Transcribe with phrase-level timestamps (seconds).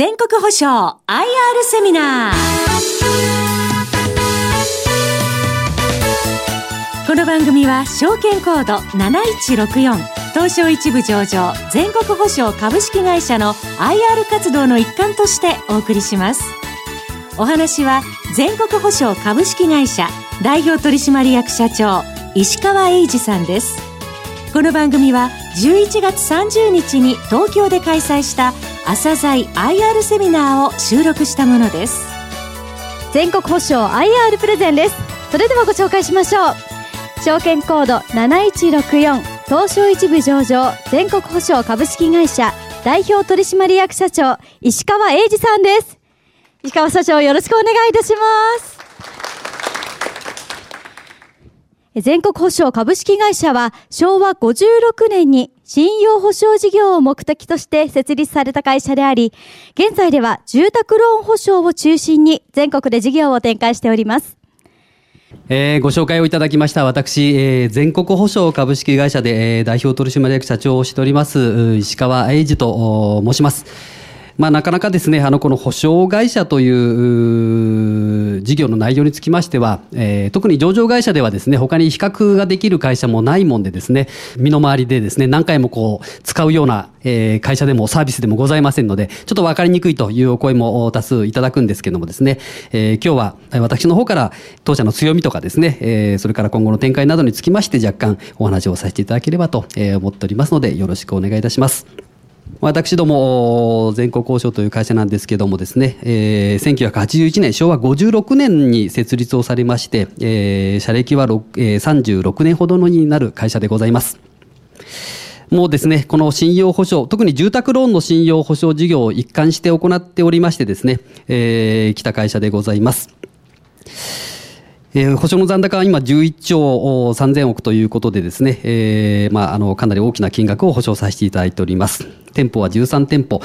[0.00, 1.26] 全国保証 IR
[1.62, 2.34] セミナー。
[7.06, 9.96] この番組は証券コード7164
[10.32, 16.44] 東証一部上場全国保証株式会社の IR 活動の一環としてお送りします。
[17.36, 18.00] お話は
[18.34, 20.08] 全国保証株式会社
[20.42, 22.04] 代表取締役社長
[22.34, 23.76] 石川英二さんです。
[24.54, 25.28] この番組は
[25.62, 28.54] 11月30日に東京で開催した
[28.90, 32.04] 朝鮮 IR セミナーを収録したものです。
[33.12, 34.96] 全国保証 IR プレゼンです。
[35.30, 37.22] それではご紹介しましょう。
[37.22, 42.52] 証券コード7164東証一部上場全国保証株式会社
[42.84, 45.96] 代表取締役社長石川英二さんです。
[46.64, 48.20] 石川社長よろしくお願いいたしま
[48.58, 48.80] す。
[51.94, 59.32] 全国保証株式会社は昭和56年に信用保証事業を目的として設立された会社であり、
[59.78, 64.36] 現在では住宅ローン保証を中心に全国で事業を展開しております。
[65.48, 73.99] えー、ご紹介をいただきました私、えー、全国保証株式会社で、えー、代表取締役社長をしております石川英二と申します。
[74.40, 92.38] まあ、なかなかですね、あの、この保証会社という事業の内容につきましては、えー、特に上場会社ではですね、他に比較ができる会社もないもんでですね、身の回りでですね、何回もこう、使うような、えー、会社でもサービスでもございませんので、ちょっと分かりにくいというお声も多数いただくんですけどもですね、
[92.72, 94.32] えー、今日は私の方から
[94.64, 102.09] 当社の強みとかですね、えー、それから今後の展開などにつきまして若干お話をさせていただければと思っておりますので、よろしくお願いいたします。
[102.60, 114.18] 私ども全国交渉という会社なんですけどもですね、えー、1981年昭和56年に設立をされまして、えー、社歴は、えー、36年ほどのになる会社でございます。
[115.50, 123.10] もうですね、この信用保証、特に住宅ローンの信用保証事業を一貫して行っておりましてですね、えー、来た会社でございます。
[124.92, 126.58] えー、保証の残高は今11兆
[127.10, 132.08] 3000億ということでですね、えー、まあ、あの、かなり大きな金額を保証させていただいております。
[132.34, 133.40] 店舗は13店舗。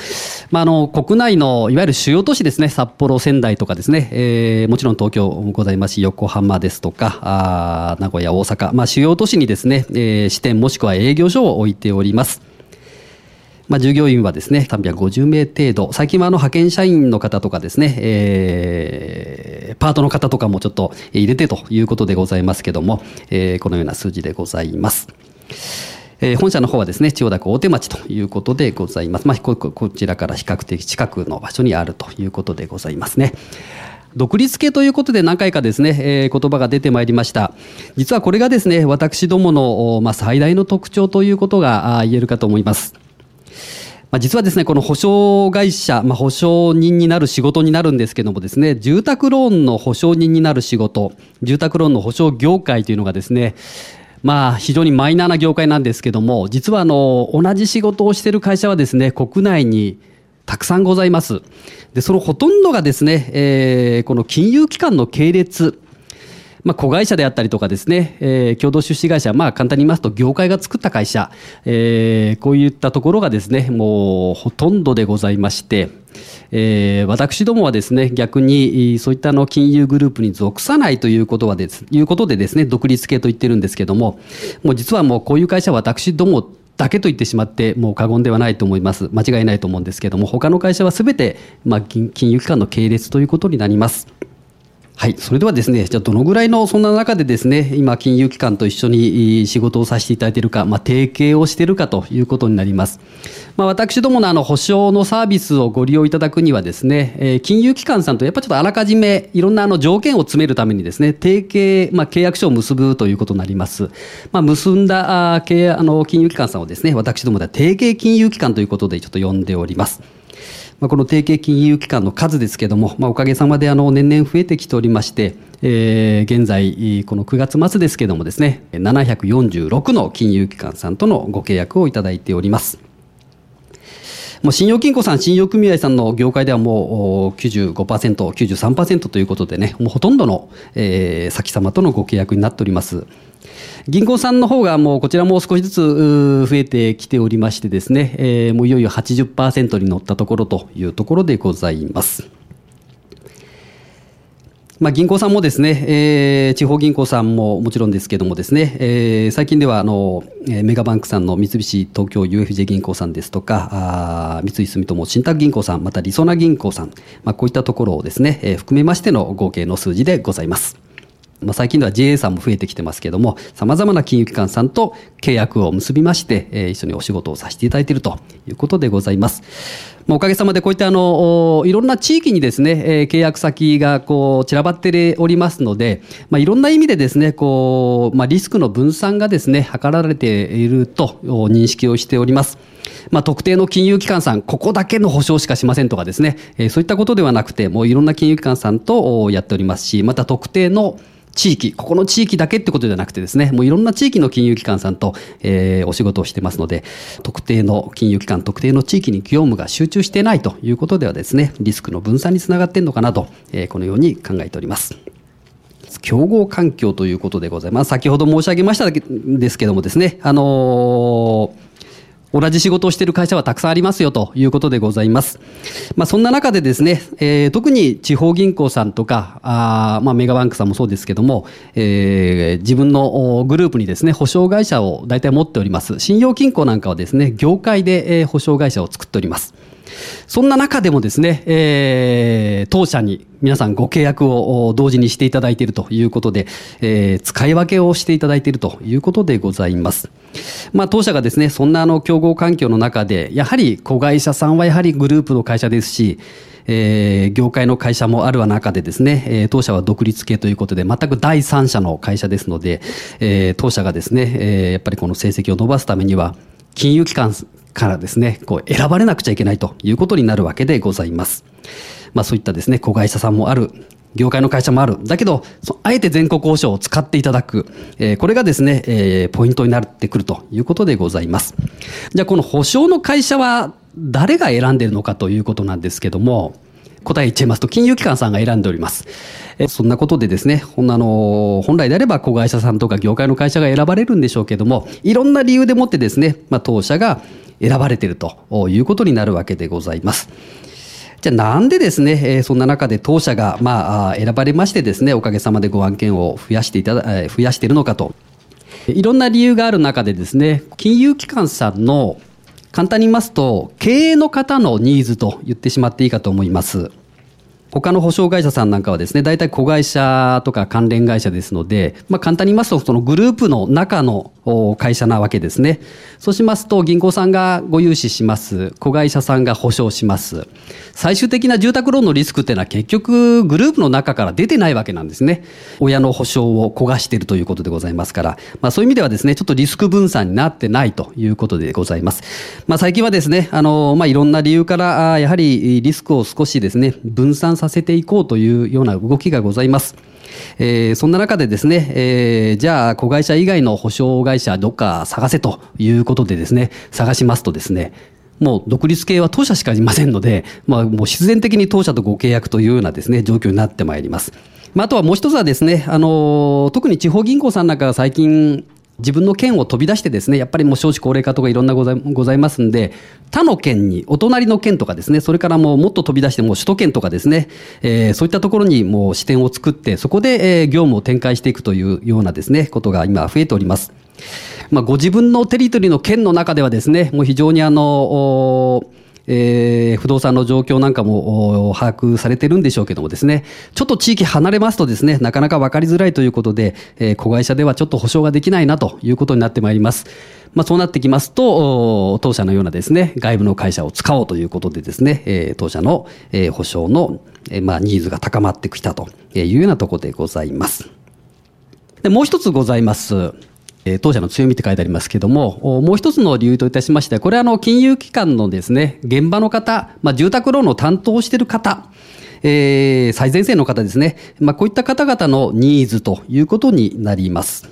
[0.50, 12.42] まあ、あの、国内のいわゆる主要都市ですね、札幌、仙台とかですね、えー、もちろん東京もございますし、横浜ですとか、あ名古屋、大阪、まあ、主要都市にですね、えー、支店もしくは営業所を置いております。
[13.68, 15.92] まあ、従業員はですね、350名程度。
[15.92, 25.08] 最近はあの派遣社員の方とかですね、えー、パートの方とかもちょっと入れてということでございますけども、えー、このような数字でございます。
[26.22, 29.28] えー、本社の方はですね、千代田区大手町ということでございます。
[29.28, 33.34] まあ、ここちらから比較的近くの場所にあるということでございますね。
[34.16, 37.54] 独立系ということで何回かですね、えー、言葉が出てまいりました。
[37.98, 43.05] 実はこれがですね、私どもの、まあ、最大の特徴ということが言えるかと思います。
[44.12, 51.12] まあ、実はですね、この保証会社、まあ、保証人になる仕事になるんですけどもですね、住宅ローンの保証人になる仕事、
[51.42, 53.56] 住宅ローンの保証業界というのがですね、
[54.24, 60.00] まあ、非常にマイナーな業界なんですけども、実はあの、同じ仕事をしている会社はですね、国内に
[60.46, 61.42] たくさんございます。
[61.94, 65.80] で、そのほとんどがですね、えー、この金融機関の系列、
[66.66, 71.32] まあ、子会社であったりとかですね、えー、共同出資会社、まあ、簡単に言いますと、業界が作った会社、
[71.64, 75.90] えー、こういったところがですね、もうほとんどでございまして、
[76.52, 84.20] えー、私どもはですね、逆にそういったの金融グループに属さないということはです、いうことでですね、独立系と言ってるんですけども、
[84.64, 89.10] もう実はもうこういう会社は私どもだけと言ってしまってもう過言ではないと思います。
[89.14, 94.08] 間違いないと思うんですけども、他の会社はすべて、まあ、金融機関の系列ということになります。
[94.98, 103.02] はい、それではですね、じゃあどのぐらいのそんな中でですね、今金融機関と一緒に仕事をさせていただいているか、まあ、提携をしているかということになります。
[103.58, 113.90] まあ、私どものあの保証のサービスをご利用いただくにはですね、えー、金融機関さんとやっぱちょっとあらかじめいろんなあの条件を詰めるためにですね、提携、まあ、契約書を結ぶということになります。
[114.32, 120.02] まあ、結んだあ契約あの金融機関さんをですね、私どもでは提携金融機関ということでちょっと呼んでおります。
[120.80, 132.85] まあ、この提携金融機関の数ですけれども、まあ、おかげさまであの年々増えてきておりまして、えー、現在、この9月末ですけれどもですね、746の金融機関さんとのご契約をいただいております。
[134.46, 143.08] もう信用金庫さん、信用組合さんの業界ではもう95%、93%ということでね、もうほとんどの、えー、先様とのご契約になっております。
[143.88, 152.30] 銀行さんの方がもうこちらも少しずつ増えてきておりましてですね、えー、もういよいよ80%に乗ったところというところでございます。
[154.80, 166.92] まあ、銀行さんもですね、えー、地方銀行さんももちろんですけどもですね、えー、最近ではあの、えー、メガバンクさんの三菱東京 UFJ 銀行さんですとか、あ三井住友信託銀行さん、またりそな銀行さん、
[167.24, 170.78] まあ、こういったところをですね、えー、含めましての合計の数字でございます。
[171.42, 179.42] まあ、最近では JA さんも増えてきてますけども、様々な金融機関さんと契約を結びまして、えー、一緒にお仕事をさせていただいているということでございます。
[180.08, 192.60] おかげさまでこういったあの、いろんな地域にですね、えー、契約先がこう散らばっておりますので、まあ、いろんな意味でですね、こう、まあ、リスクの分散がですね、図られていると認識をしております。
[193.10, 201.00] まあ、特定の金融機関さん、ここだけの保証しかしませんとかですね、えー、そういったことではなくて、もういろんな金融機関さんとやっておりますし、また特定の
[201.36, 206.84] 地域、ここの地域だけってことじゃなくてですね、もういろんな地域の金融機関さんと、えー、お仕事をしてますので、
[207.24, 214.98] 特定の金融機関、特定の地域に業務が集中していないということではですね、リスクの分散につながっているのかなと、えー、このように考えております。
[216.02, 217.90] 競合環境ということでございます。
[217.90, 221.66] 先ほど申し上げましたですけどもですね、あのー
[222.36, 225.40] 同じ仕事をしている会社はたくさんありますよということでございます。
[225.96, 235.98] まあ、そんな中でですね、えー、特に地方銀行さんとか、あまあ、メガバンクさんもそうですけども、えー、自分のグループにですね、保証会社を大体持っております。
[236.02, 239.54] 信用金庫なんかはですね、業界で、え、保証会社を作っております。
[240.28, 246.48] そんな中でもですね、えー、当社に皆さんご契約を同時にしていただいているということで、
[246.82, 250.10] えー、使い分けをしていただいているということでございます。
[250.74, 256.20] まあ、当社がですね、そんなあの競合環境の中で、やはり子会社さんはやはりグループの会社ですし、
[256.68, 262.82] えー、業界の会社もある中でですね、えー、当社は独立系ということで、全く第三者の会社ですので、
[263.20, 266.36] えー、当社がですね、えー、やっぱりこの成績を伸ばすためには、
[266.74, 267.34] 金融機関
[267.76, 271.46] からですね、こう選ばれなくちゃいけないということになるわけでございます。
[272.16, 273.70] まあそういったですね、子会社さんもある、
[274.16, 274.98] 業界の会社もある。
[275.04, 275.44] だけど、
[275.84, 277.68] あえて全国保証を使っていただく。
[278.00, 281.54] えー、これがですね、えー、ポイントになってくるということでございます。
[282.14, 286.56] じゃあこの保証の会社は誰が選んでいるのかということなんですけども、
[287.04, 289.06] 答え言っちゃいますと、金融機関さんが選んでおります。
[289.60, 297.22] えそんなことでですね、ほんあの、本来であれば子会社さんとか業界の会社が選ばれるんでしょうけども、いろんな理由でもってですね、まあ、当社が
[297.62, 300.30] 選ばれているということになるわけでございます。
[301.22, 308.14] じゃあなんでですね、えー、そんな中で当社が、まあ、選ばれましてですね、おかげさまでご案件を増やしていただ、えー、増やしているのかと。
[308.88, 312.18] いろんな理由がある中でですね、金融機関さんの
[312.72, 316.92] 簡単に言いますと、経営の方のニーズと言ってしまっていいかと思います。
[317.82, 324.32] 他の保証会社さんなんかはですね、大体子会社とか関連会社ですので、まあ簡単に言いますと、そのグループの中の
[324.78, 325.82] 会社なわけですね。
[326.18, 328.72] そうしますと、銀行さんがご融資します。
[328.80, 330.48] 子会社さんが保証します。
[330.94, 335.44] 最終的な住宅ローンのリスクっていうのは結局グループの中から出てないわけなんですね。
[335.82, 342.24] 親の保証を焦がしているということでございますから、まあそういう意味ではですね、ちょっとリスク分散になってないということでございます。
[342.68, 349.96] まあ最近はですね、あの、まあいろんな理由から、やはりリスクを少しですね、分散ささせていこうというような動きがございます。
[350.58, 357.94] えー、そんな中でですね、えー、じゃあ子会社以外の保証会社どっか探せということでですね、探しますとですね、
[358.40, 364.34] もう独立系は当社しかいませんので、まあ、もう必然的に当社とご契約というようなですね、状況になってまいります。
[364.74, 368.66] まあ、あとはもう一つはですね、あの、特に地方銀行さんなんかが最近、
[369.00, 372.94] 自分の県を飛び出してですね、やっぱりもう少子高齢化とかいろんなござございますんで、
[373.32, 377.50] 他の県に、お隣の県とかですね、それからもうもっと飛び出してもう首都圏とかですね、
[377.82, 383.92] えー、そういったところにもう支店を作って、そこで、えー、業務を展開していくというようなですね、ことが今増えております。
[384.72, 388.84] まあ、ご自分のテリトリーの県の中ではですね、もう非常にあの、
[389.28, 400.06] えー、不動産の状況なんかも把握されてるんでしょうけどもですね、ちょっと地域離れますとですね、なかなか分かりづらいということで、えー、子会社ではちょっと保証ができないなということになってまいります。
[400.54, 407.20] まあ、そうなってきますと、当社のようなですね、外部の会社を使おうということでですね、えー、当社の、えー、保証の、
[407.52, 410.90] えー、まあ、ニーズが高まってきたというようなところでございます。
[412.04, 413.34] でもう一つございます。
[414.02, 421.86] 当社の強みって書いてありますけども、もう一つの理由といたしまして、これはあの金融機関のですね、現場の方、まあ、住宅ローンを担当している方、
[422.42, 427.70] えー、最前線の方ですね、まあ、こういった方々のニーズということになります。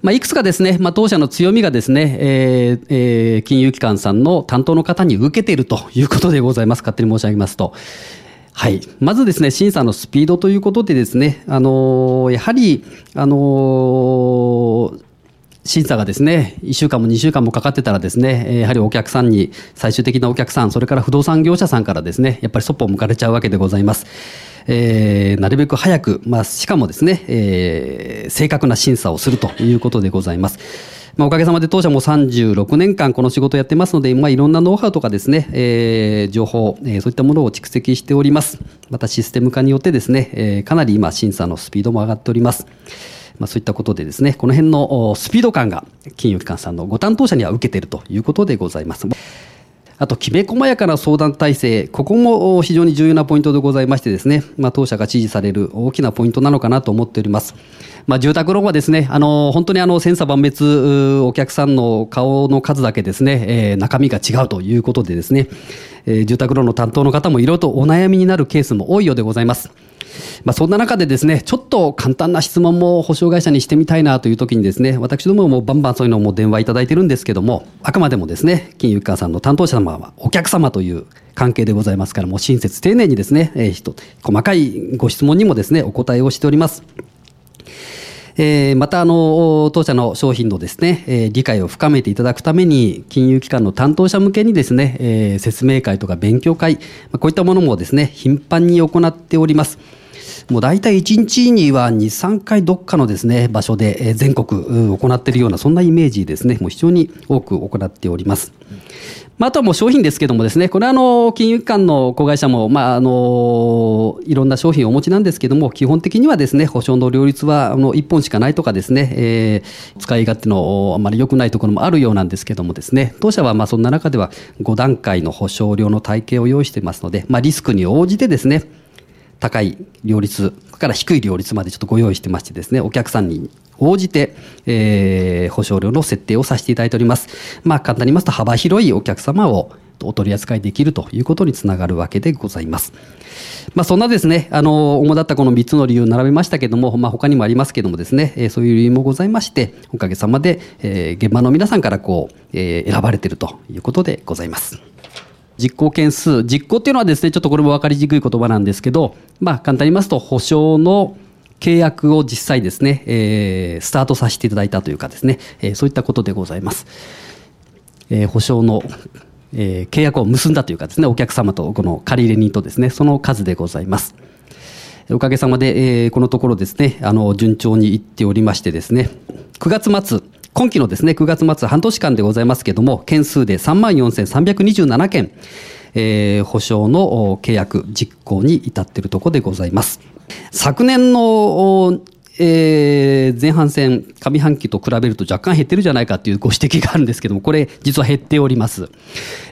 [0.00, 6.80] まあ、いくつかですね、まあ、当社の強みがですね、えーえー、金融機関さんの担当の方に受けているということでございます。
[6.80, 7.74] 勝手に申し上げますと。
[8.58, 8.80] はい。
[8.98, 12.84] まずですね、審査のスピードということでですね、あの、やはり、
[13.14, 14.92] あの、
[15.62, 24.06] 審査がですね、1週間も2週間もかかってたらですね、やはりお客さんに、最終的なお客さん、それから不動産業者さんからですね、やっぱりそっぽを向かれちゃうわけでございます。
[24.66, 30.97] えー、なるべく早く、まあ、しかもですね、えー、正確な審査をするということでございます。
[31.16, 38.58] まあ、おかげさまで当社も36年間この仕事をやってますので、まあ、いろんなノウハウとかですね、えー、情報、えー、そういったものを蓄積しております。
[38.90, 42.66] またシステム化によってですね、えー、かなり今審査のスピードも上がっております。
[43.38, 45.84] まあ、そういったことでですね、この辺のスピード感が
[46.16, 49.06] 金融機関さんのご担当者には受けているということでございます。
[49.98, 57.56] あと、きめ細やかな相談体制、ここも非常に重要なポイントでございましてですね、まあ、当社が支持される大きなポイントなのかなと思っております。
[58.06, 65.48] まあ、住宅ローンはですね、あの、本当にあの、千差万別、お客さんの顔の数だけですね、えー、中身が違うということでですね、
[66.06, 69.70] えー、住宅ローンの担当の方もいろいろとお悩みになるケースも多いようでございます。
[70.44, 86.82] まあ、そんな中でですね、ちょっと簡単な質問も保証会社にしてみたいなという時にですね、私どももバンバンそういうのも電話いただいてるんですけども、あくまでもですね、金融機関さんの担当者様はお客様という関係でございますから、もう親切丁寧にですね、えー、細かいご質問にもですね、お答えをしております。
[88.40, 96.80] えー、またあの当社の商品のですね、えー、理解を深めていただくために金融機関の担当者向けにですね、えー、説明会とか勉強会、ま
[97.14, 99.78] あ、こういったものもですね頻繁に行っております。
[100.50, 104.62] もう大体1日には2、3回どっかのですね、場所で全国
[104.96, 108.52] 行っているような、そんなイメージですね、もう非常に多く行っております。
[109.36, 128.64] まあ、とはもう商品ですけどもですね、これはあの、金融機関の子会社も、まあ、あの、いろんな商品をお持ちなんですけども、基本的にはですね、保証の両立は、あの、1本しかないとかですね、えー、使い勝手のあまり良くないところもあるようなんですけどもですね、当社はまあ、そんな中では5段階の保証料の体系を用意してますので、まあ、リスクに応じてですね、
[129.40, 134.34] 高い両立から低い両立までちょっとご用意してましてですね、お客さんに応じて、
[134.66, 137.60] えー、保証料の設定をさせていただいております。
[137.64, 139.70] まあ、簡単に言いますと幅広いお客様を
[140.02, 142.92] お取り扱いできるということにつながるわけでございます。
[143.74, 154.80] まあ、そんなですね、あの、主だったこの3つの理由を並べましたけども、まあ、他にもありますけどもですね、えー、そういう理由もございまして、おかげさまで、えー、現場の皆さんからこう、えー、選ばれているということでございます。
[155.58, 161.16] 実行件数、実行っていうのはですね、ちょっとこれも分かりにくい言葉なんですけど、まあ、簡単に言いますと、保証の
[161.60, 166.86] 契約を実際ですね、えー、スタートさせていただいたというかですね、えー、そういったことでございます。
[168.10, 168.82] えー、保証の、
[169.52, 174.14] えー、契約を結んだというかですね、お客様とこの借り入れ人とですね、その数でございます。
[175.10, 179.10] おかげさまで、えー、このところですね、あの、順調にいっておりましてですね、
[179.58, 180.20] 9月末、
[180.58, 185.30] 今期のですね、9月末半年間でございますけども、件数で34,327件、
[185.94, 190.00] えー、保証の契約実行に至っているところでございます。
[190.50, 192.00] 昨年の
[192.40, 198.88] えー、前半戦、上半期と比べると若干減ってるじゃないかというご指摘があるんですけども、これ、実は減っております。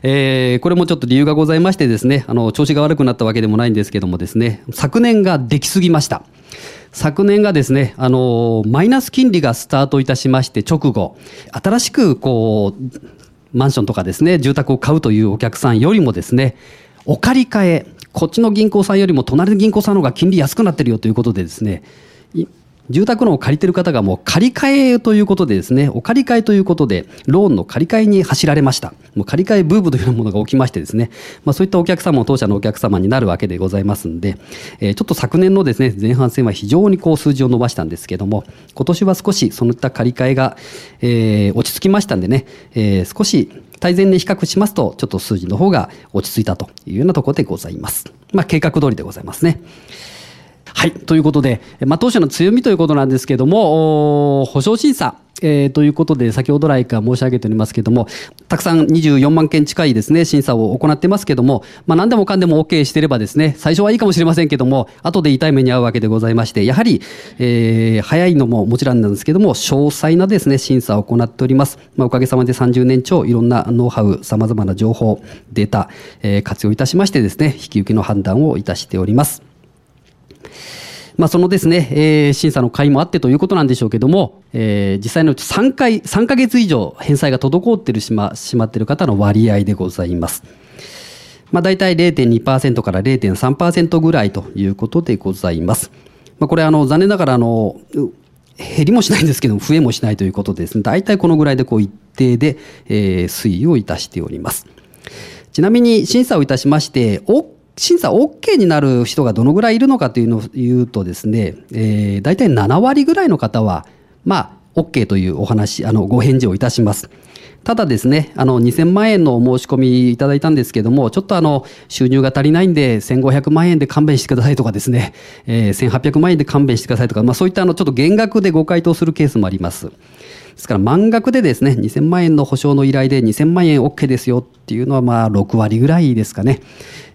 [0.05, 6.23] えー、これもちょっと理由がございましてですね、あの、調子が悪くなったわけでもないんですけどもですね、昨年ができすぎました。
[6.93, 11.17] 昨年がですね、あの、マイナス金利がスタートいたしまして直後、
[11.51, 13.01] 新しくこう、
[13.53, 16.57] マンションとかですね、住宅を買うというお客さんよりもですね、
[17.05, 21.83] お借り換え、こっちの銀行さんよりも隣の銀行さんの方が金利安くなってるよということでですね、
[22.91, 28.95] 住宅ローンを借りてる方がもう借り換えということでですね、お借り換えということで、ローンの借り換えに走られました。
[29.15, 31.11] もう借り換えブームというようなものが起きましてですね、
[31.45, 34.39] まあそういったお客様も当社のお客様になるわけでございますんで、
[34.81, 40.57] えー、ちょっと昨年のですね、前半戦は非常にこう数字を伸ばしたんですけども、今年は少しそういった借り換えが、
[41.01, 43.51] えー、落ち着きましたんでね、えー、少し
[43.81, 48.13] 対前年比較しますと、ちょっと数字の方が落ち着いたというようなところでございます。
[48.33, 49.61] まあ計画通りでございますね。
[50.75, 50.93] はい。
[50.93, 55.17] ということで、まあ、当社の強みということなんですけども、保証審査。
[55.43, 58.09] えー、ということで、先ほど来から申し上げておりますけれども、
[58.49, 67.03] たくさん24万件近いですね、審査を行ってますけども、まあ何でもかんでも OK してればですね、最初はいいかもしれませんけども、後で痛い目に遭うわけでございまして、やはり、
[67.39, 71.79] え、早いのももちろんなんですけども、詳細なですね、審査を行っております。
[71.97, 75.21] まあおかげさまで30年超、いろんなノウハウ、様々な情報、
[75.53, 75.91] データ、
[76.23, 79.46] え、活用いたしましてですね、引き受けの判断をいたしております。
[81.17, 90.43] まあ、そのですね、えー、審査の会もあってということなんでしょうけども、えー、実際のうち3回、3ヶ月以上返済が滞ってるしま、しまってる方の割合でございます。
[91.53, 95.91] まあ、大体0.2%から0.3%ぐらいということでございます。
[96.39, 97.81] まあ、これあの、残念ながらあの、
[98.59, 104.67] 減りもしないんですけど、増えもしないということでですね、大体このぐらいでこう一定で、えー、推移をいたしております。
[105.53, 107.23] ちなみに審査をいたしまして、
[107.79, 113.87] 審査 OK になる人がどのぐらいいるのかというのを言うとですね、えー、大体7割ぐらいの方は、
[114.25, 117.11] まあ、OK というお話、あの、ご返事をいたします。
[117.65, 125.13] ただですね、あの、2000万円のお申し込みいただいたんですけども、ちょっとあの、収入が足りないんで、1500万円で勘弁してくださいとかですね、
[125.47, 129.91] えー、1800万円で勘弁してくださいとか、まあそういったあの、ちょっと減額でご回答するケースもあります。
[130.57, 136.61] ですから満額でですね、2000万円の保証の依頼で2000万円 OK ですよっていうのはまあ6割ぐらいですかね、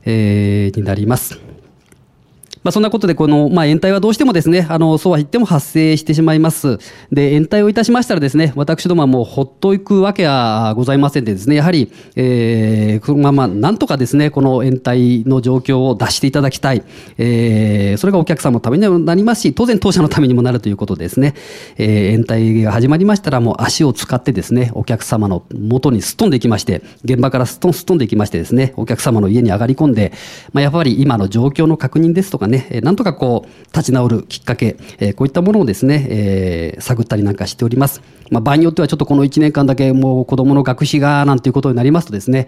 [0.05, 1.50] えー、になります。
[2.63, 6.77] まあ、そんなことで、この、まあ、延滞はどうしてもですね、あの、そうは言っても発生してしまいます。
[7.11, 16.83] で、延滞をいたしましたらですね、私どもはもうほっといくわけはございませんでですね、やはり、えー、このまま、なんとかですね、この延滞の状況を出していただきたい。
[17.17, 21.33] えー、それがお客様のためにもなりますし、当然当社のためにもなるということですね。
[21.77, 30.13] えー、延滞が始まりましたら、もう足を使ってですね、お客様の元にすっ飛んでいきまして、現場からすっ飛んすっ飛んでいきましてですね、お客様の家に上がり込んで、
[30.53, 38.01] まあ、やっぱり今の状況の確認ですとかね、ねなんとかこう、立ち直るきっかけ、えこういったものをですね、えー、探ったりなんかしております。
[38.29, 42.47] まあ、場合によってはちょっとこの1年間だけもう子供の学費がなんていうことになりますとですね、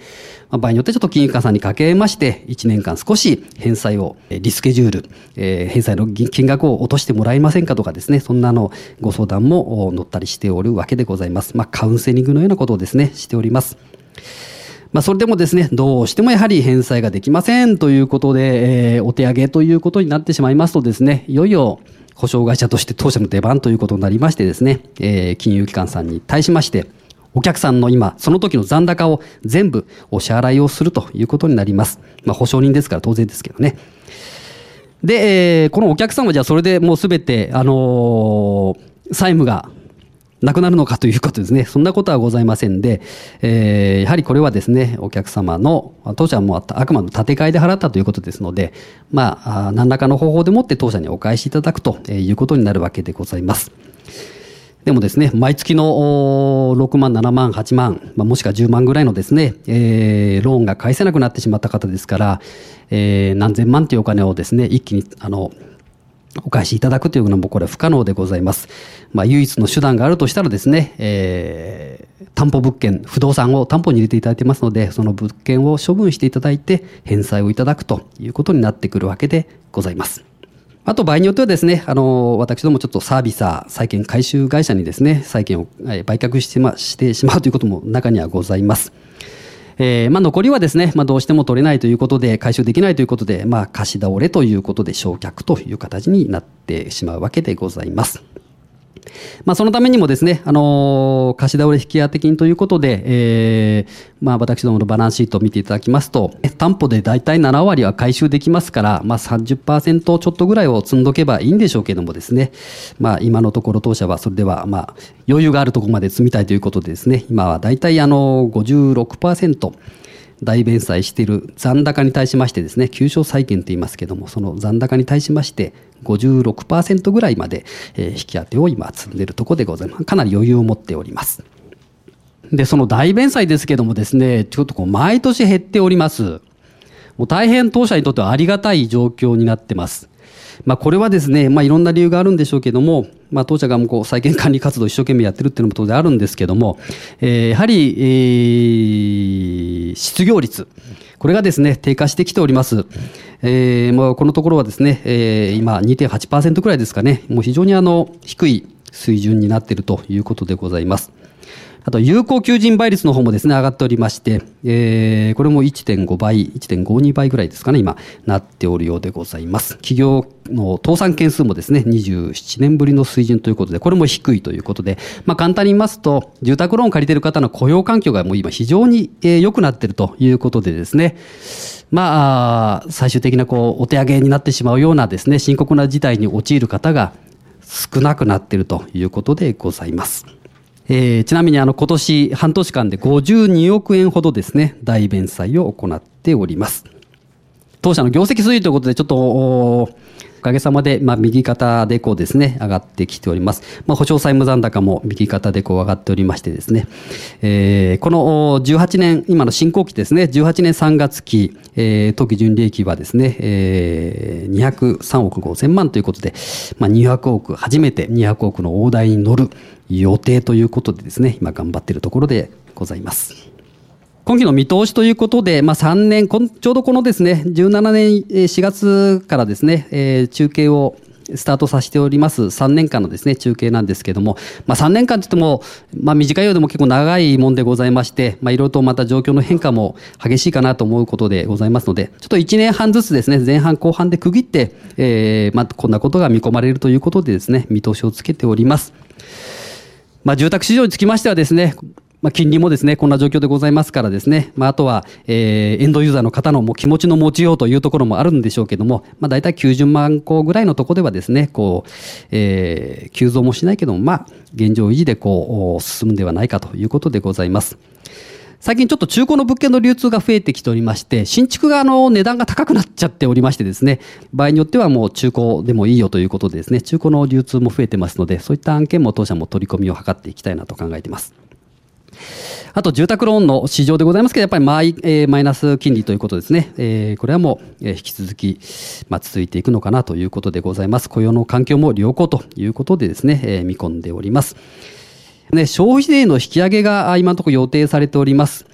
[0.50, 11.58] まあ、場合によってちょっと金融機関さんにかけまして、1年間少し返済を、リスケジュール、えー、返済の金額を落としてもらえませんかとかですね、そんなのご相談も乗ったりしておるわけでございます。
[11.58, 13.78] まあ、カウンセリングのようなことをですね、しております。
[14.94, 21.80] まあ、それでもですね、どうしてもやはり返済ができませんということで、えー、お手上げということになってしまいますとですね、いよいよ
[22.14, 26.86] 保証会社として当社の出番ということになりましてですね、えー、金融機関さんに対しまして、
[27.34, 32.00] お客さんの今、その時の残高を全部お支払いをするということになります。
[32.24, 33.76] まあ、保証人ですから当然ですけどね。
[35.04, 39.70] で、えー、このお客さんはじゃあそれでもうすべて、あのー、債務が
[40.44, 41.64] なくなるのかということですね。
[41.64, 43.02] そんなことはございませんで、
[43.42, 48.74] えー、やはりこれはですね、お客様の、当社はもうあくまで建て替えで払ったということですので、
[49.10, 53.72] まあ、何らかの方法でもって当社にお返しいただくということになるわけでございます。
[54.84, 62.42] でもですね、毎月の6万、7万、8万、まあ、もしくは10万ぐらいのですね、えー、ローンが返せなくなってしまった方ですから、
[62.92, 65.54] えー、何千万というお金をですね、一気に、あの、
[66.44, 68.68] お返しいただくというのもこれ不可能でございます。
[69.12, 80.24] まあ、唯一の手段があるとしたらですね、えー、担保物件、不動産を担保に入れていただいてますので、その物件を処分していただいて、返済をいただくということになってくるわけでございます。
[80.86, 88.92] あと場合によってはですね、あの、私どもちょっとサービサー、債券回収会社にですね、債券を売却してましてしまうということも中にはございます。
[89.78, 98.24] えー、まあ、残りはですね、まあ、どうしても取れないということで、回収できないということで、まあ、貸し倒れということで、焼却という形になってしまうわけでございます。
[99.46, 112.52] まあ、そのためにもですね、あのー、貸し倒れ引き当て金ということで、えー、まあ、私どものバランスシートを見ていただきますと、担保で大体7割は回収できますから、まあ30%ちょっとぐらいを積んどけばいいんでしょうけどもですね、
[113.00, 114.96] まあ、今のところ当社はそれでは、まあ、
[115.28, 119.74] 余裕があるところまで積みたいということでですね、今は大体あの56%、
[120.44, 130.06] 大弁済している残高に対しましてですね、急所債権と言いますけども、その残高に対しまして、56%ぐらいまで、え引き当てを今積んでいるところでございます。
[130.06, 131.44] かなり余裕を持っております。
[132.52, 136.42] で、その大弁済ですけどもですね、ちょっとこう毎年減っております。
[137.18, 140.10] もう大変当社にとってはありがたい状況になってます。
[140.66, 146.78] まあ、これはですね、まあ、いろんな理由があるんでしょうけども、まあ、当社がもうこう再建管理活動を一生懸命やってるっていうのも当然あるんですけども、
[147.20, 150.68] えー、やはり、えー、失業率、
[151.18, 152.86] これがですね、低下してきております。
[153.42, 161.12] えー、まあ、このところはですね、えー、今2.8%くらいですかね、もう非常にあの、低い水準になっているということでございます。
[161.86, 169.76] あと、有効求人倍率の方もですね、上がっておりまして、えー、これも1.5倍、1.52倍ぐらいですかね、今、なっておるようでございます。
[169.76, 181.18] 企業の倒産件数もですね、27年ぶりの水準ということで、これも低いということで、まあ、簡単に言いますと、住宅ローンを借りている方の雇用環境がもう今非常に良くなっているということでですね、
[181.92, 187.12] まあ、最終的なこう、お手上げになってしまうようなですね、深刻な事態に陥る方が
[187.62, 190.26] 少なくなっているということでございます。
[190.90, 196.86] えー、ちなみにあの今年半年間で52億円ほどですね、大弁済を行っております。
[197.82, 199.94] 当社の業績推移ということで、ちょっと、
[200.44, 203.82] おかげさまで、まあ、右肩でこうですね、上がってきております。
[203.88, 206.86] まあ、保証債務残高も右肩でこう上がっておりましてですね、
[207.42, 216.34] えー、この18年、今の進行期ですね、18年3月期、えー、当期純利益はですね、えー、203億5千万ということで、
[216.78, 219.50] まあ、200億、初めて200億の大台に乗る
[219.90, 223.50] 予定ということでですね、今頑張っているところでございます。
[224.26, 230.96] 今期の見通しということで、まあ、3年、ちょうどこのですね、17年4月からですね、え、中継を
[231.36, 235.62] スタートさせております3年間のですね、中継なんですけども、まあ3年間といっても、
[235.98, 248.94] まあ短いようでも結構長いもんでございまして、まあいろいろとまた状況の変化も激しいかなと思うことでございますので、ちょっと1年半ずつですね、前半後半で区切って、えー、まあこんなことが見込まれるということでですね、見通しをつけております。
[250.24, 251.76] まあ住宅市場につきましてはですね、
[252.24, 261.90] まあ、金利もですね、こんな状況でございますからですね、まあ、あとは、えー、エンドユーザーの方のもう気持ちの持ちようというところもあるんでしょうけども、まあ、大体90万個ぐらいのところではですね、こう、
[262.32, 267.78] えー、急増もしないけども、まあ、現状維持でこう、進むんではないかということでございます。
[268.64, 274.00] 最近ちょっと中古の物件の流通が増えてきておりまして、新築があの値段が高くなっちゃっておりましてですね、
[274.34, 281.34] 場合によってはもう中古でもいいよということでですね、中古の流通も増えてますので、そういった案件も当社も取り込みを図っていきたいなと考えています。
[282.74, 286.72] あと住宅ローンの市場でございますけど、やっぱりマイ,、えー、マイナス金利ということですね。
[286.78, 288.62] えー、これはもう、え、引き続き、
[289.10, 291.10] まあ、続いていくのかなということでございます。
[291.10, 294.56] 雇用の環境も良好ということでですね、えー、見込んでおります。
[295.54, 298.66] ね、消費税の引き上げが今のところ予定されております。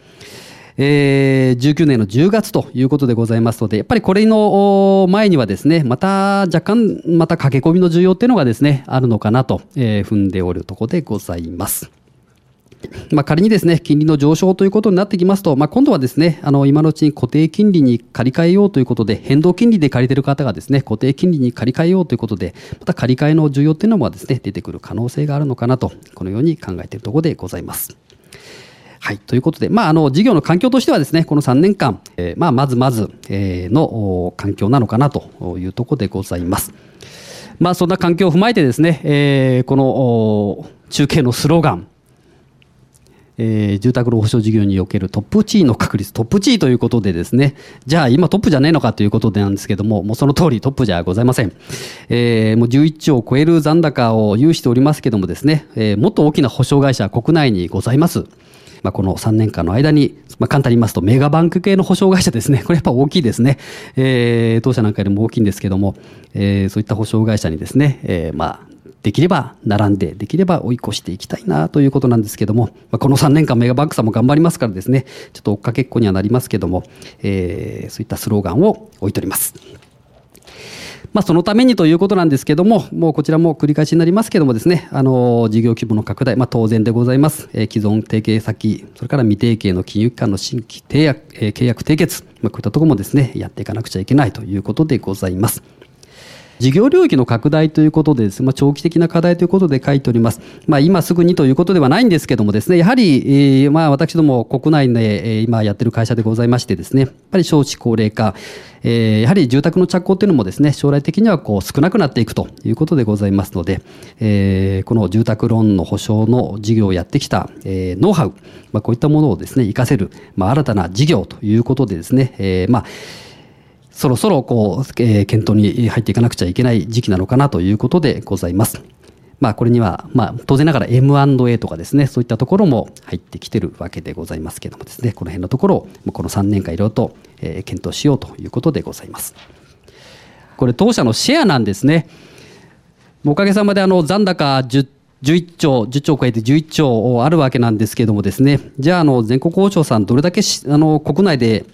[0.81, 11.91] えー、19年の10月ということでございますので、やっぱりこれの前にはですね、また若干、また駆け込みの需要っていうのがですね、あるのかなと、え、踏んでおるところでございます。
[13.11, 27.97] まあ、仮にですね、金利の上昇ということになってきますと、まあ、今度はですね、あの、今のうちに固定金利に借り換えようということで、変動金利で借りてる方がですね、固定金利に借り換えようということで、また借り換えの需要っていうのもですね、出てくる可能性があるのかなと、このように考えているところでございます。
[29.01, 29.17] はい。
[29.17, 36.73] ということで、まあ、あの、事業の環境としてはですね、この3年間、えー、まあ、まずまず、えー、の環境なのかなというところでございます。
[37.59, 41.87] まあ、そんな環境を踏まえてですね、えー、この、中継のスローガン、
[43.39, 47.55] えー、住宅ロー保証事業におけるトップ地位の確率、トップ地位ということでですね、
[47.87, 51.53] じゃあ今トップじゃねえのかということでなんですけども、もうその通りトップじゃございません。
[52.09, 58.25] えー、もう11兆を超える残高を有しておりますけどもですね、えー、もっと大きな保証会社国内にございます。
[58.83, 62.63] まあ、この3年間の間に、まあ、簡単に言いますと、メガバンク系の保証会社ですね。
[62.63, 63.57] これやっぱ大きいですね。
[63.95, 65.95] えー、当社なんかよりも大きいんですけども、
[66.33, 68.68] えー、そういった保証会社にですね、えー、まあ、
[69.03, 76.83] できれば並んで、できれば追い越していきたいなということなんですけども、まあ、この3年間メガバンクさんも頑張りますからですね、ちょっと追っかけっこにはなりますけども、
[77.21, 79.53] えー、そういったスローガンを置いております。
[81.13, 87.49] まあ、そのためにということなんですけども、もうこちらも繰り返しになりますけどもですね、あの、事業規模の拡大、まあ、当然でございます。
[87.53, 95.63] えー、既存提携先、それから未提携の金融機関の新規契約、えー、契約締結、まあ、こういったところもですね、やっていかなくちゃいけないということでございます。
[96.59, 100.41] 事業領域の拡大ということでです、まあ、長期的な課題ということで書いております。
[100.67, 108.35] まあ、今すぐにということではないんですけどもですね、やはり、えー、まあ、私ども国内で、えー、今やってる会社でございましてですね、やっぱり少子高齢化、
[108.83, 113.81] えー、やはり住宅の着工というのもですね、将来的にはこう少なくなっていくということでございますので、
[114.19, 118.33] えー、この住宅ローンの保証の事業をやってきた、えー、ノウハウ、
[118.73, 122.85] まあ、こういったものをですね、活かせる、まあ、新たな事業ということでですね、えー、まあ、
[123.99, 128.81] そろそろこう、えー、検討に入っていかなくちゃいけない時期なのかなということでございます。
[129.41, 139.35] まあ、これには、まあ、当然ながら M&A とかですね、そういったところも入ってきてるわけでございますけどもですね、この辺のところを、この3年間いろいろと、えー、検討しようということでございます。
[140.55, 142.07] これ、当社のシェアなんですね。
[143.25, 144.87] おかげさまで、あの、残高10
[145.23, 151.65] 11兆、10兆を超えて11兆あるわけなんですけれどもですね、じゃあ、あの、全国交渉さん、どれだけあの、国内で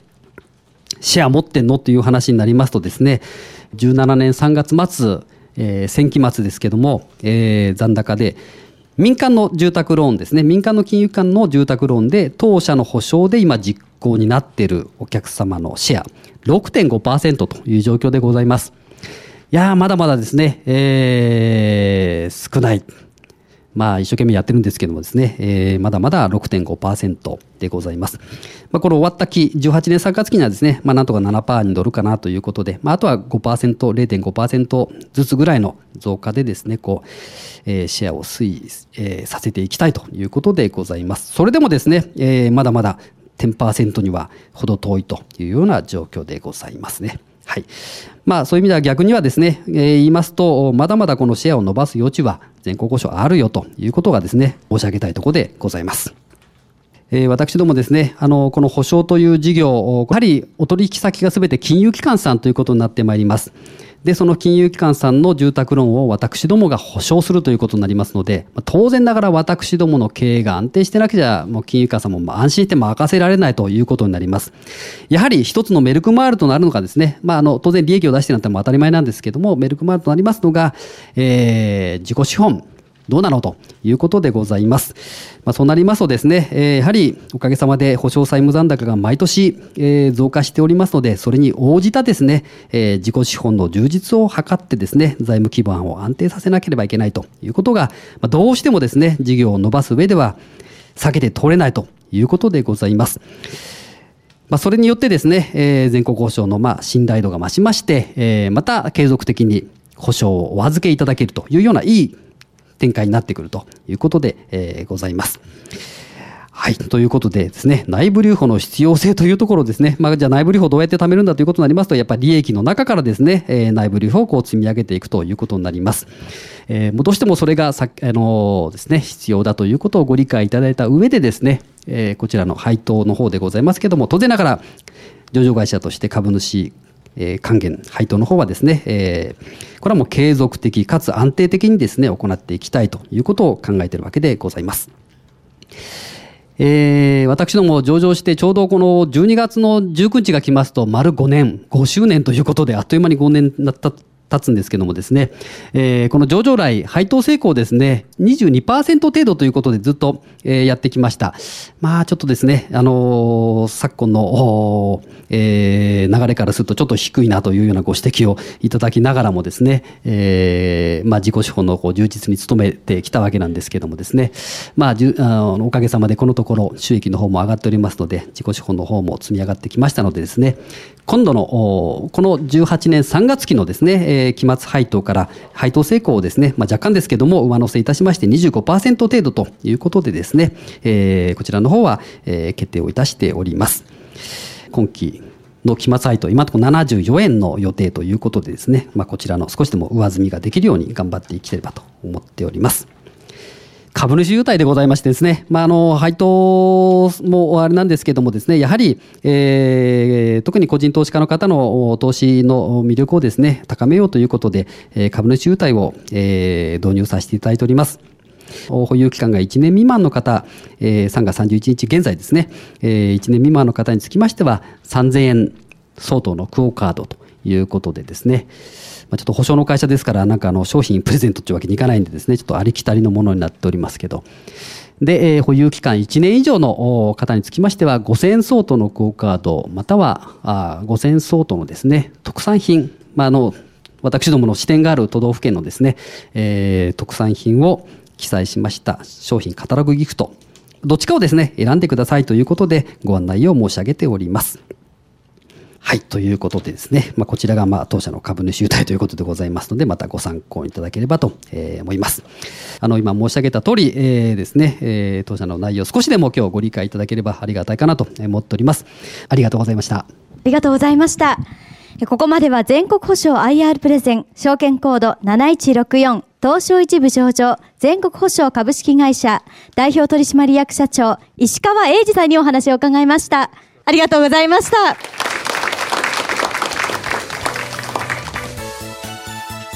[1.06, 1.76] シェア持ってんの？
[1.76, 3.22] っていう話になりますとですね、
[3.76, 5.20] 17年3月末、
[5.56, 8.36] えー、先期末ですけども、えー、残高で、
[8.98, 16.06] 民間の住宅ローンですね、民間の金融機関の住宅ローンで、当社の保証で今実行になっているお客様のシェア、
[16.48, 18.74] 6.5%という状況でございます。
[19.52, 22.84] いやー、まだまだですね、えー、少ない。
[23.76, 28.20] まあ、一生懸命やってるんですけどもですね、えー、まだまだ6.5%でございます。
[28.72, 37.08] まあ、この終わった期、18年3月期にはですね、まあ、なんとか7%に乗るかなということで、まあ、あとは5%、0.5%ずつぐらいの増加でですね、こう、
[37.66, 38.62] えー、シェアを推移、
[38.98, 41.34] えー、させていきたいということでございます。
[41.34, 42.98] それでもですね、えー、まだまだ
[43.38, 47.20] 10%には程遠いというような状況でございますね。
[47.46, 47.66] はい。
[48.26, 56.14] まあそういう意味では逆にはですね、えー、言いますと、まだまだこのシェアを伸ばす余地は全国交渉あるよということがですね、申し上げたいところでございます。
[57.12, 63.54] えー、私どもですね、あの、この保証という事業、やはりお取引先がすべて金融機関さんということになってまいります。
[64.06, 74.54] で、その金融機関さんの住宅ローンを私どもが保証するということになりますので、当然ながら私どもの経営が安定してなきゃ、もう金融機関さんも安心して任せられないということになります。
[75.10, 80.76] やはり一つのメルクマールとなるのがですね、まあ、あの、当然利益を出してなんても当たり前なんですけども、メルクマールとなりますのが、
[81.16, 82.64] えー、自己資本、
[83.10, 84.96] どうなのということでございます。
[85.46, 97.92] まあ、そうなりますとですね、えー、やはりおかげさまで保証債務残高が毎年、えー、増加しておりますので、それに応じたですね、えー、自己資本の充実を図ってですね、財務基盤を安定させなければいけないということが、
[98.22, 100.36] まあ、どうしてもですね、事業を伸ばす上では
[100.96, 103.20] 避けて通れないということでございます。
[104.48, 112.16] まあ、それによってですね、えー、全国保証のまあ信頼度が増しまして、えー、また継続的に保証をお預けいただけるというようないい
[112.78, 115.40] 展開になってくるということで、えー、ございます。
[116.58, 116.76] はい。
[116.76, 119.98] ということでですね、内部留保の必要性というところですね。
[120.00, 126.08] まあ、じゃあ内部留保どうやって貯めるんだということになりますと、やっぱり利益の中からですね、えー、内部留保をこう積み上げていくということになります。
[126.70, 134.62] えー、もうどうしてもそれがさ、あのー、ですね、必要だということをご理解いただいた上でですね、えー、こちらの配当の方でございますけども、当然ながら、
[135.34, 136.72] 上場会社として株主
[137.18, 144.90] えー、還元、配当の方はですね、えー、これはもう継続的かつ安定的にですね、行っていきたいということを考えているわけでございます。
[146.58, 153.92] えー、私ども上場してちょうどこの12月の19日が来ますと丸5年、5周年ということであっという間に5年になった
[154.30, 155.32] 経つんですけどもですね、
[155.74, 161.36] えー、この上場来、配当成功ですね、22%程度ということでずっと、えー、やってきました。
[161.82, 174.32] まあちょっとですね、あのー、昨今の、えー、流れからするとちょっと低いなというようなご指摘をいただきながらもですね、えー、まあ自己資本のこう充実に努めてきたわけなんですけどもですね、
[174.76, 175.24] まあじゅあ
[175.58, 180.58] のおかげさまでこのところ収益の方も上がっておりますので、自己資本の方も積み上がってきましたのでですね、
[181.06, 193.86] 今度のこの18年3月期のですね、期末配当から配当成功をですね、まあ、若干ですけども上乗せいたしまして25%程度ということでですね、えー、こちらの方は、決定をいたしております。
[194.72, 195.22] 今期
[195.64, 202.95] の期末配当、今のところ74円の予定ということでですね、まあ、こちらの少しでも上積みができるように頑張っていければと思っております。
[203.96, 214.68] 株主優待でございましてですね、まあ、あの、配当もあれなんですけどもですね、やはり、えー、特に個人投資家の方の投資の魅力をですね、高めようということで、
[215.12, 218.02] 株主優待を、えー、導入させていただいております。
[218.68, 220.46] 保有期間が1年未満の方、
[220.82, 222.50] えー、3月31日現在ですね、
[222.82, 225.54] えー、1年未満の方につきましては、3000円
[225.98, 228.46] 相当のクオカードということでですね、
[229.10, 234.24] まあ、ちょっと保証の会社ですから、なんかあの商品プレゼントっていうわけにいかないんでですね、ちょっとありきたりのものになっておりますけど、
[235.02, 243.54] で、えー、保有期間1年以上の方につきましては、5000円相当のクオカード、またはあ5000円相当のですね、特産品、まあ、あの、
[244.02, 245.98] 私どもの支店がある都道府県のですね、
[246.34, 247.88] えー、特産品を
[248.18, 250.34] 記載しました商品カタログギフト、
[250.84, 254.60] どっちかをですね、選んでくださいということでご案内を申し上げております。
[255.88, 256.00] はい。
[256.00, 262.24] ということでですね、まあ、こちらがまあ当社の株主優待ということでございますので、またご参考いただければと、えー、思います。
[262.80, 268.84] あの、今申し上げた通り、えー、ですね、えー、当社の内容少しでも今日ご理解いただければありがたいかなと思っております。
[269.30, 269.98] ありがとうございました。
[269.98, 270.06] あ
[270.44, 271.38] りがとうございました。
[272.08, 279.44] ここまでは全国保証 IR プレゼン、証券コード7164、東証一部上場、全国保証株式会社、
[279.76, 283.52] 代表取締役社長、石川英二さんにお話を伺いました。
[283.86, 285.35] ありがとうございました。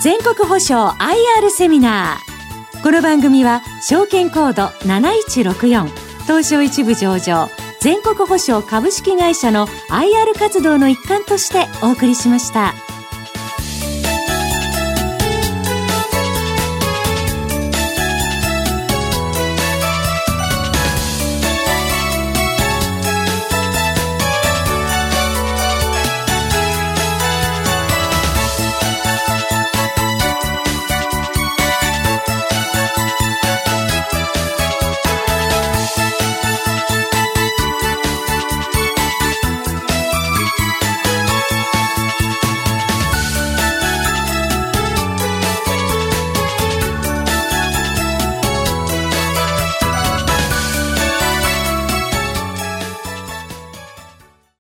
[0.02, 5.88] 全国保証 IR セミナーこの番組は証券コード7164
[6.24, 7.50] 東証一部上場
[7.82, 12.74] 全国保証株式会社の IR 活動の一環としてお送りしました。